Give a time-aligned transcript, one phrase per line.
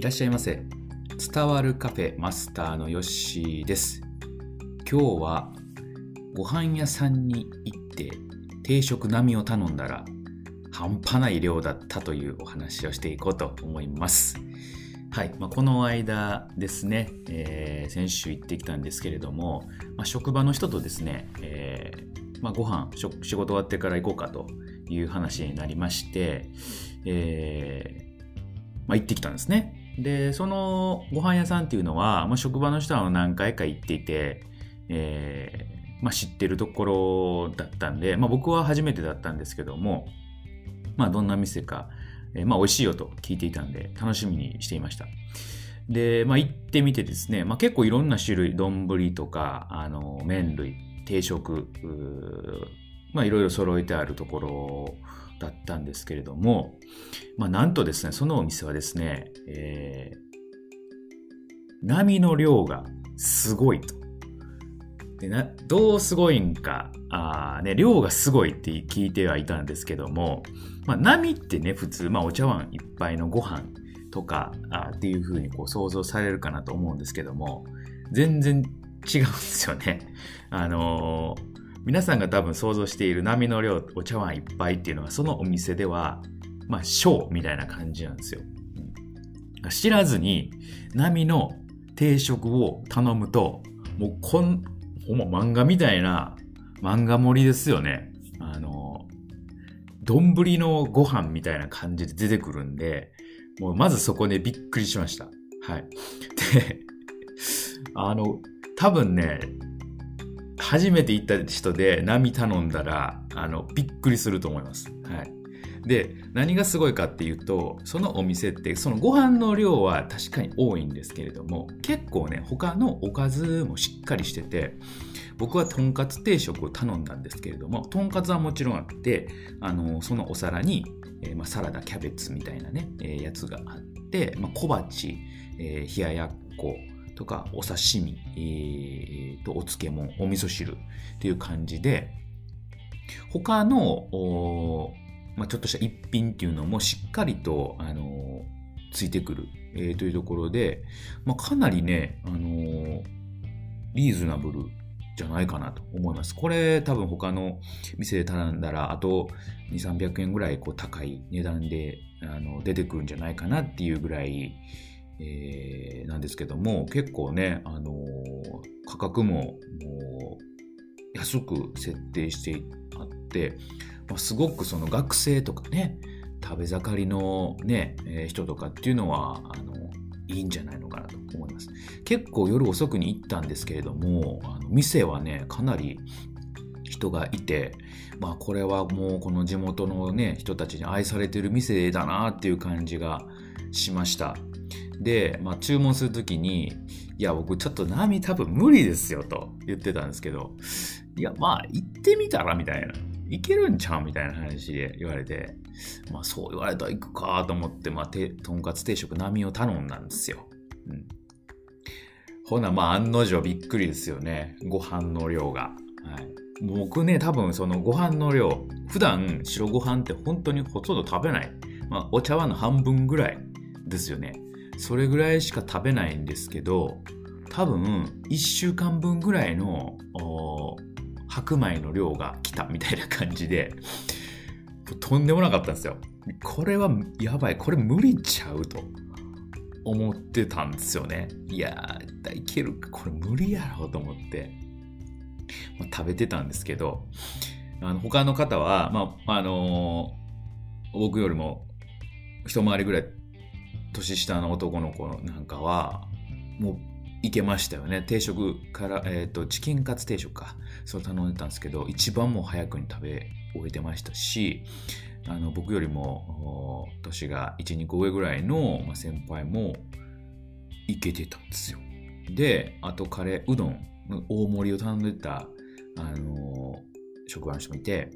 [0.00, 0.62] いらっしゃいませ。
[1.34, 4.00] 伝わるカフェマスターのヨッシーです。
[4.90, 5.52] 今日は
[6.34, 8.10] ご飯屋さんに行って
[8.62, 10.06] 定食並みを頼んだら
[10.72, 14.38] 半端ない量だったというお話をしていこうと思います。
[15.10, 15.34] はい。
[15.38, 24.46] まあ、この間ですね、えー先週行ってきたんですけれども、まあ、職場の人とですね、えーまあ、ご飯、しょ仕事終わってから行こうかと
[24.88, 26.48] いう話になりまして、
[27.04, 29.76] えーまあ、行ってきたんですね。
[29.98, 34.42] で、そのご飯屋さんっていうのは、まあ、職場の人は何回か行っていて、
[34.88, 40.06] えーまあ、知ってるところだったんで、まあ、僕は初めてだったんですけども、
[40.96, 41.88] まあ、どんな店か、
[42.34, 45.06] えーまあ、美味しいよと聞いていたんで、楽しみにしていました。
[45.88, 51.68] で、まあ、行ってみてですね、まあ、結構いろんな種類、丼とか、あの、麺類、定食、
[53.12, 54.94] まあ、いろいろ揃えてあるところ
[55.40, 56.78] だったんですけれども、
[57.36, 60.30] まあ、なんとですね、そのお店はですね、えー
[61.82, 62.84] 波の量が
[63.16, 63.94] すごいと。
[65.18, 70.42] でなどうすごいんかあ、ね、量がすごいって聞いてはいたんですけども、
[70.86, 73.62] まあ、波ってね、普通、まあ、お茶碗一杯のご飯
[74.10, 77.64] とかあっていうふうにこう想像されるかなと思うんですけども、
[78.12, 78.62] 全然
[79.06, 80.00] 違うんですよね。
[80.50, 81.49] あのー
[81.84, 86.22] 皆さんが多分想像している波の量、お茶碗一杯っていうのは、そのお店では、
[86.68, 88.42] まあ、ショーみたいな感じなんですよ。
[89.70, 90.52] 知らずに、
[90.94, 91.52] 波の
[91.96, 93.62] 定食を頼むと、
[93.98, 94.62] もうこん、
[95.06, 96.36] ほんま漫画みたいな
[96.82, 98.12] 漫画盛りですよね。
[98.38, 99.06] あの、
[100.02, 103.12] 丼のご飯みたいな感じで出てくるんで、
[103.60, 105.26] もうまずそこでびっくりしました。
[105.62, 105.84] はい。
[106.54, 106.80] で、
[107.94, 108.40] あの、
[108.76, 109.40] 多分ね、
[110.60, 114.90] 初めて行った人で波頼んだら、あの、びっくりすると思います。
[115.04, 115.32] はい。
[115.86, 124.76] で、何がすごいかっていうと、そのお店って、そのご飯の量は確かに多いんですけれども、結構ね、他のおかずもしっかりしてて、
[125.38, 129.28] 僕はとんかつ定食を頼んだんですけれども、とんかつはもちろんあって、
[129.60, 130.84] あの、そのお皿に、
[131.22, 135.16] えーま、サラダ、キャベツみたいなね、えーやつがあって、ま、小鉢、
[135.58, 136.76] えー冷ややっこ
[137.20, 140.76] とか、お刺身、えーと、お漬物、お味噌汁っ
[141.20, 142.08] ていう感じで、
[143.30, 144.08] 他の、
[145.36, 148.40] まあ、ちょっとした一品っていうのもしっかりと、あの
[148.94, 149.44] ついてくる、
[149.76, 150.82] えーというところで、
[151.26, 153.02] まあ、かなりね、あの
[153.94, 154.64] リーズナブル
[155.14, 156.34] じゃないかなと思います。
[156.34, 157.58] これ多分他の
[157.98, 159.28] 店で頼んだら、あと
[159.72, 164.56] 2、300円ぐらいこう高い値段であの出てくるんじゃないかなっていうぐらい、
[165.20, 168.00] えーなんですけども、結構ね、あのー
[168.86, 172.60] 価格ももう安く設定して
[172.98, 173.56] あって、
[174.08, 175.96] まあ、すごくその学生とかね、
[176.42, 179.74] 食べ盛りのね、えー人とかっていうのは、あの、
[180.26, 181.68] いいんじゃないのかなと思います。
[182.04, 185.98] 結構夜遅くに行ったんですけれども、あの店はね、かなり
[187.00, 187.72] 人がいて、
[188.20, 193.24] まあこれはもうこの地元のね、人たちに愛されてる店だなっていう感じが
[193.72, 194.36] しました。
[195.00, 196.74] で、まあ注文するときに、
[197.16, 200.54] いや僕ちょっと波多分無理ですよと言ってたんですけど、
[201.16, 202.92] いやまあ行ってみたらみたいな。
[203.32, 205.54] いけるんちゃうみたいな話で言われて、
[206.12, 210.48] まあそう言われたら行くかと思って、まあてとんかつ定食並を頼んだんですよ。
[210.88, 211.06] うん。
[212.48, 214.56] ほな、まあ案の定びっくりですよね。
[214.66, 215.70] ご飯の量が。
[216.04, 216.39] はい。
[216.62, 221.52] 僕ね、多分そのご飯の量、普段白ご飯って本当にほとんど食べない。
[221.88, 223.38] まあお茶碗の半分ぐらい
[223.86, 224.34] ですよね。
[224.78, 227.02] それぐらいしか食べないんですけど、
[227.48, 229.98] 多分1週間分ぐらいの
[231.28, 233.74] 白米の量が来たみたいな感じで、
[235.00, 235.96] とんでもなかったんですよ。
[236.42, 236.90] これは
[237.20, 238.82] やばい、これ無理ちゃうと
[239.84, 241.28] 思ってたんですよね。
[241.48, 244.50] いやー、いけるか、これ無理やろうと思って、
[245.78, 247.06] まあ食べてたんですけど、
[247.82, 250.20] あの他の方は、まあ、あのー
[250.92, 251.66] 僕よりも
[252.46, 253.06] 一回りぐらい
[253.92, 256.08] 年下の男の子なんかは、
[256.58, 256.76] もう
[257.22, 258.02] いけましたよね。
[258.02, 260.56] 定食から、えっ、と、チキンカツ定食か。
[260.84, 264.62] そう頼んでたんですけど、一番も早くに食べ終えてましたし、
[265.26, 269.74] あの、僕よりも、年が1、2個上ぐらいの、ま、先輩も、
[270.86, 271.78] いけてたんですよ。
[272.30, 273.86] で、あとカレー、うどん、
[274.28, 275.48] 大盛りを頼んでた、
[275.96, 276.90] あのー
[277.30, 278.10] 職場の人もいて、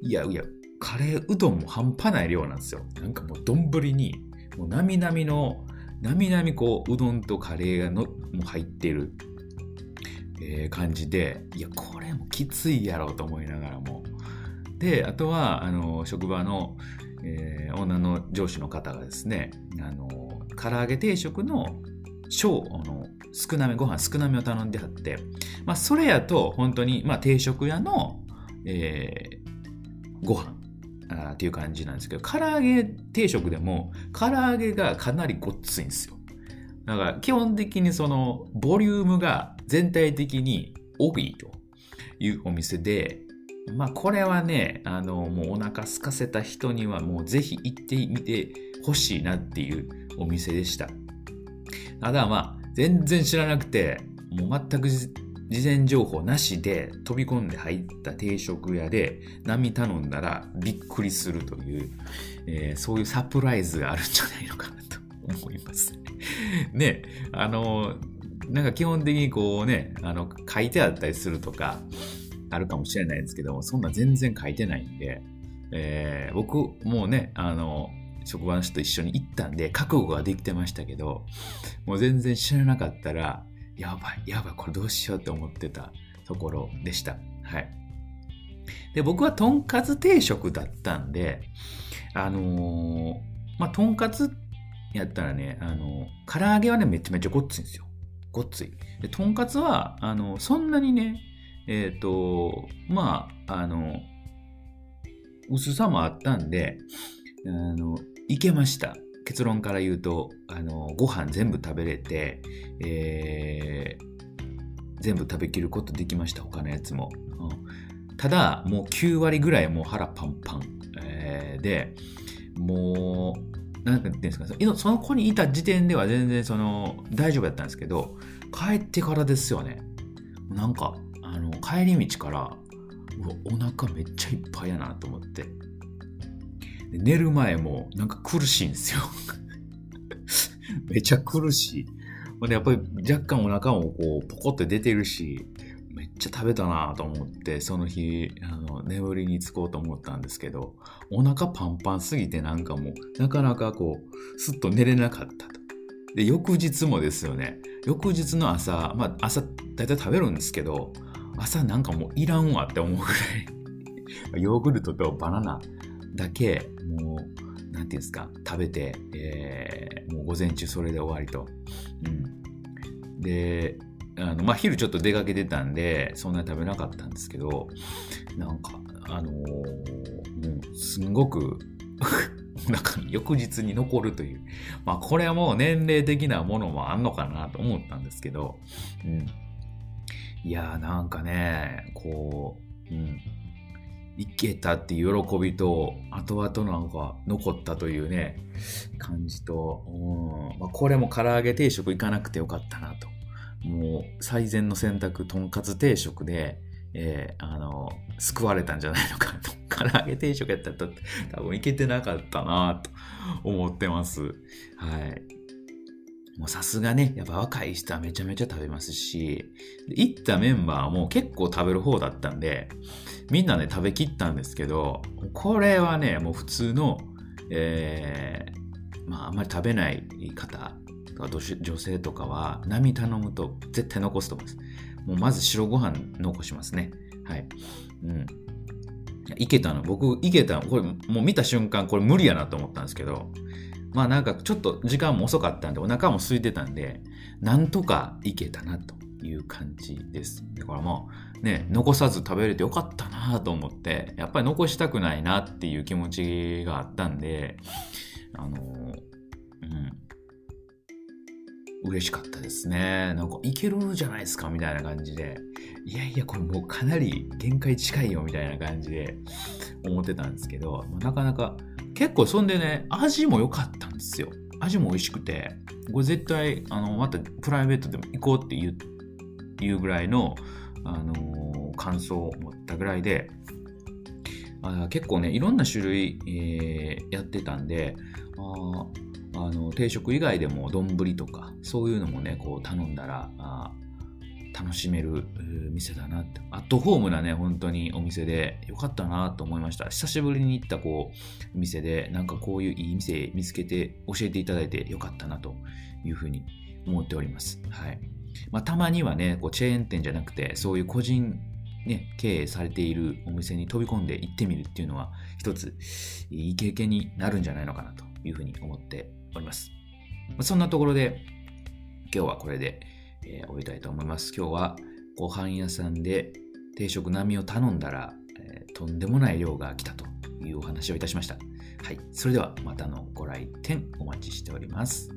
[0.00, 0.42] いやいや、
[0.80, 2.80] カレーうどんも半端ない量なんですよ。
[3.00, 4.14] なんかもう丼に、
[4.56, 5.66] もうなみなみの、
[6.00, 8.08] なみなみこう、うどんとカレーがのも
[8.40, 9.12] う入ってる、
[10.40, 14.02] えー感じで、いや、これもきついやろうと思いながらも。
[14.78, 16.76] で、あとは、あの、職場の、
[17.22, 19.50] えー、女の上司の方がですね、
[19.80, 20.08] あの、
[20.56, 21.80] 唐揚げ定食の
[22.28, 25.18] 小、あの、少なめ、ご飯少なめを頼んではって、
[25.66, 28.20] まあ、それやと、本当に、まあ、定食屋の、
[28.64, 30.54] えー、ご飯
[31.08, 36.16] あっていう感じなんですけど、唐揚げ定食でも、唐揚げがかなりごっついんですよ。
[36.86, 41.50] だから、基本的にその、ボリュームが全体的に多いと
[42.18, 43.20] いうお店で、
[43.76, 48.52] まあ、これはね、あの、もうお腹空かせた人にはもうぜひ行ってみて
[48.84, 49.88] ほしいなっていう
[50.18, 50.88] お店でした。
[52.00, 54.00] ただまあ、全然知らなくて、
[54.30, 55.12] もう全く事
[55.62, 61.90] 前情報なしで飛び込んで入った定食屋で波頼んだらびっくりするという、
[62.46, 64.98] えー、そういうサプライズがあるんじゃないのかなと
[65.46, 65.94] 思います。
[66.72, 67.96] ね、あの、
[68.48, 71.80] なんか基本的にこうね、あの、書いてあったりするとか、
[72.50, 75.22] あるかもしれないですけども、そんな全然書いてないんで、
[75.72, 76.56] えー、僕
[76.86, 77.88] もうね、あの、
[78.24, 81.24] 職場の人と一緒に行ったんで、覚悟ができてましたけど、
[81.86, 83.44] もう全然知らなかったら、
[83.76, 85.92] やばい、やばい、これどうしようって思ってた
[86.26, 87.16] ところでした。
[87.42, 87.68] はい。
[88.94, 91.42] で、僕はとんかつ定食だったんで、
[92.14, 93.14] あのー、
[93.58, 94.30] まあ、とんかつ
[94.94, 97.84] やったらね、あのー、唐揚げはね、めちゃめちゃごっついんですよ。
[98.32, 98.72] ごっつい。
[99.00, 101.20] で、とんかつは、あのー、そんなにね、
[101.66, 104.00] えっ、と、まあ、あの、
[105.50, 106.78] 薄さもあったんで、
[107.46, 107.98] あの、
[108.28, 108.96] いけました。
[109.24, 112.42] 結論から言うと、あの、ご飯全部食べれて、
[112.84, 117.10] えー、全部食べきることできました、他のやつも。
[117.38, 120.62] うん、ただ、もう9割ぐらいもう腹パンパン、
[121.02, 121.94] えー、で、
[122.56, 123.34] も
[123.84, 124.46] う、なんて言うんですか、
[124.76, 128.16] その子にいた時点では全然その、大丈夫だったんですけど、
[128.52, 129.82] 帰ってからですよね。
[130.48, 132.40] なんか、あの、帰り道から、
[133.18, 135.44] うわ、お腹めっちゃいっぱいやなと思って。
[136.98, 139.00] 寝る前もなんか苦しいんですよ
[140.88, 141.86] めちゃ苦しい。
[142.40, 142.80] ほんで、やっぱり
[143.10, 145.46] 若干お腹もこう、ポコって出てるし、
[145.90, 150.74] めっちゃ食べたなと思って、その日、あの、眠りにつこうと思ったんですけど、
[151.10, 155.54] お腹パンパンすぎてなんかもう、なかなかこう、すっと寝れなかったと。
[156.14, 160.92] で、翌日もですよね、翌日の朝、まあ朝、だいたい食べるんですけど、
[161.36, 165.60] 朝なんかもういらんわって思うぐらい ヨーグルトとバナナ
[166.14, 166.70] だけ、
[167.84, 171.46] なんていうんですか、食べて、えー、もう午前中それで終わりと。
[172.06, 173.20] うん。
[173.20, 173.76] で、
[174.18, 177.68] あの、まあ、昼ちょっと出かけてたんで、そんなに食べなかったんですけど、
[178.38, 178.72] なんか、
[179.10, 179.62] あのー、も
[180.72, 181.58] う、すんごく
[182.70, 184.40] なんか翌日に残るという。
[184.86, 188.58] まあこれはもう年齢的なものもあんのかなと思ったんですけど、
[189.04, 189.26] うん。
[190.42, 192.56] いやーなんかね、こ
[192.90, 193.20] う、うん。
[194.16, 198.36] いけたっていう喜びと、後々なんか残ったというね、
[198.98, 203.08] 感じと、うんまあ、これも唐揚げ定食行かなくてよかったなと。
[203.68, 206.60] もう最善の選択、とんかつ定食で、
[206.92, 207.88] えー、あの、
[208.18, 209.52] 救われたんじゃないのかと。
[209.74, 210.76] 唐揚げ定食やったら
[211.32, 212.90] 多分いけてなかったなと
[213.42, 214.22] 思ってます。
[214.22, 214.28] は
[215.08, 215.33] い。
[216.38, 219.44] もうさすがね、やっぱ若い人はめちゃめちゃ食べますし、
[219.88, 222.68] 行ったメンバーも結構食べる方だったんで、
[223.30, 225.02] みんなね、食べきったんですけど、
[225.32, 226.98] これはね、もう普通の、
[227.50, 230.76] えー、まあ、あんまり食べない方
[231.60, 234.58] 女性とかは、波頼むと絶対残すと思います。
[235.06, 236.90] もうまず白ご飯残しますね。
[237.24, 237.46] はい。
[238.04, 238.26] うん。
[239.36, 239.82] いけたの。
[239.82, 240.62] 僕、いけたの。
[240.62, 243.30] これ、もう見た瞬間、これ無理やなと思ったんですけど、
[243.94, 247.00] まあなんかちょっと時間も遅かったんで、お腹も空いてたんで、
[247.40, 250.44] なんとかいけたなという感じです。
[250.54, 257.56] だからまあね、残さず食べれてよかったなと思って、やっぱり残したくないなっていう気持ちがあったんで、
[258.36, 259.92] あの、うん、
[261.84, 263.14] 嬉しかったですね。
[263.14, 265.36] なんかいけるじゃないですかみたいな感じで、
[265.86, 269.16] いやいや、これもうかなり限界近いよみたいな感じで
[269.86, 271.56] 思ってたんですけど、なかなか
[271.94, 274.28] 結構そんでね、味も良かったんですよ。
[274.60, 275.56] 味も美味しくて、
[275.92, 278.76] これ絶対、あの、またプライベートでも行こうっていう
[279.60, 280.34] いうぐらいの、
[280.84, 283.30] あのー、感想を持ったぐらいで、
[284.62, 287.96] あ結構ね、いろんな種類、えー、やってたんで、
[288.36, 288.86] あ
[289.36, 293.72] あの定食以外でも丼とか、そういうのもね、こう頼んだら、あ
[294.56, 295.26] 楽しめる
[295.72, 296.40] 店だなって。
[296.50, 299.86] アットホームなね、本当にお店でよかったなと思いました。
[299.86, 305.56] 久しぶりに行ったこう、店で、なんかこういういい店見つけて教えていただいてよかったなと
[306.04, 306.44] いうふうに
[306.86, 307.60] 思っております。
[307.68, 307.98] はい。
[308.50, 311.40] まあ、たまにはね、こうチェーン店じゃなくて、そういう個人
[311.86, 315.74] ね、経営されているお店に飛び込んで行ってみるっていうのは、一つ
[316.30, 319.70] いい経験になるんじゃないのかなというふうに思っております。
[320.40, 321.20] そんなところで、
[322.14, 322.80] 今日はこれで、
[323.26, 324.32] えー、終えたいと思います。
[324.36, 324.76] 今日は
[325.16, 326.32] ご飯屋さんで
[326.76, 330.04] 定食並みを頼んだら、えー、とんでもない量が来たと
[330.44, 331.36] いうお話をいたしました。
[331.82, 331.98] はい。
[332.12, 335.10] それではまたのご来店お待ちしております。